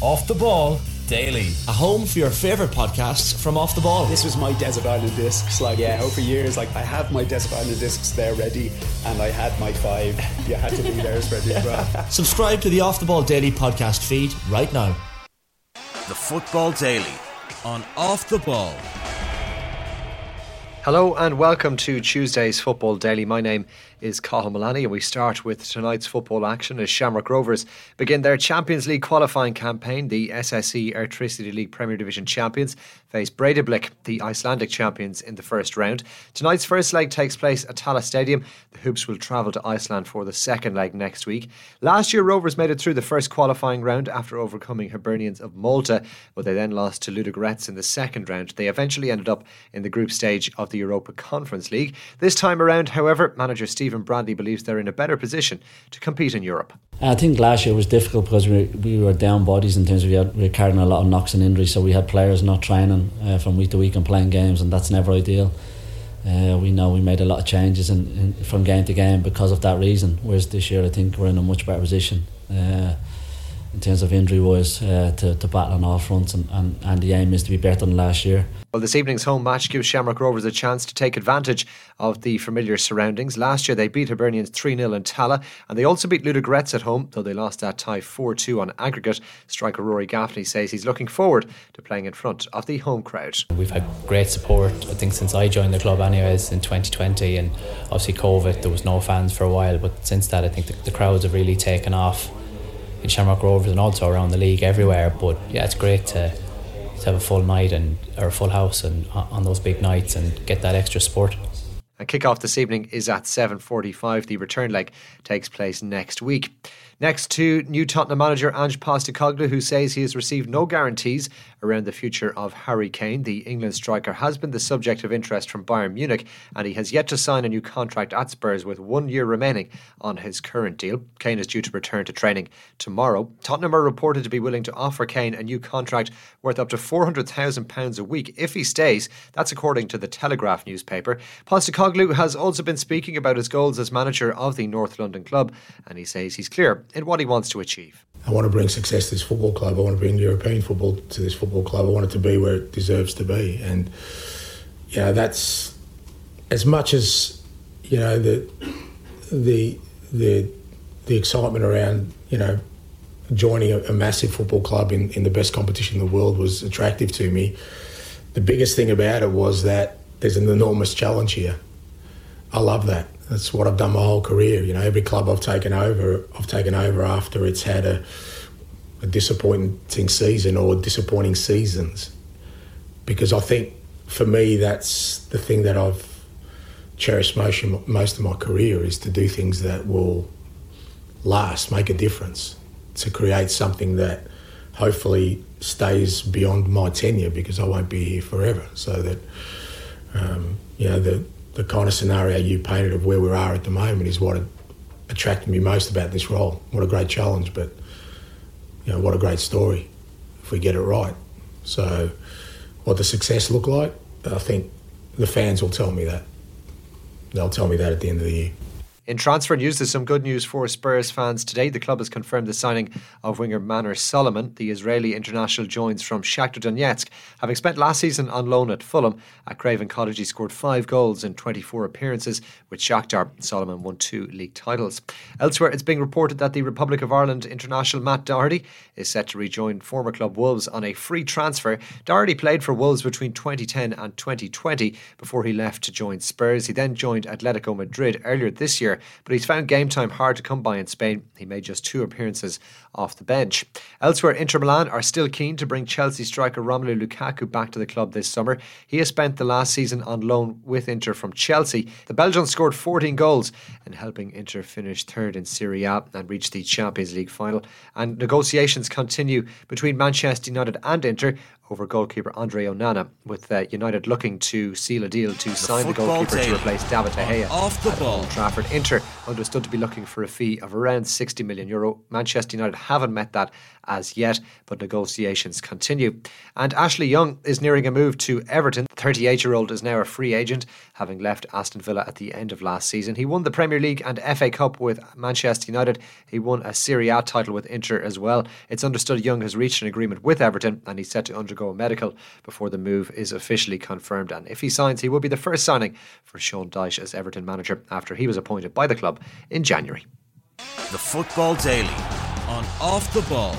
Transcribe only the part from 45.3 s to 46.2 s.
of Malta,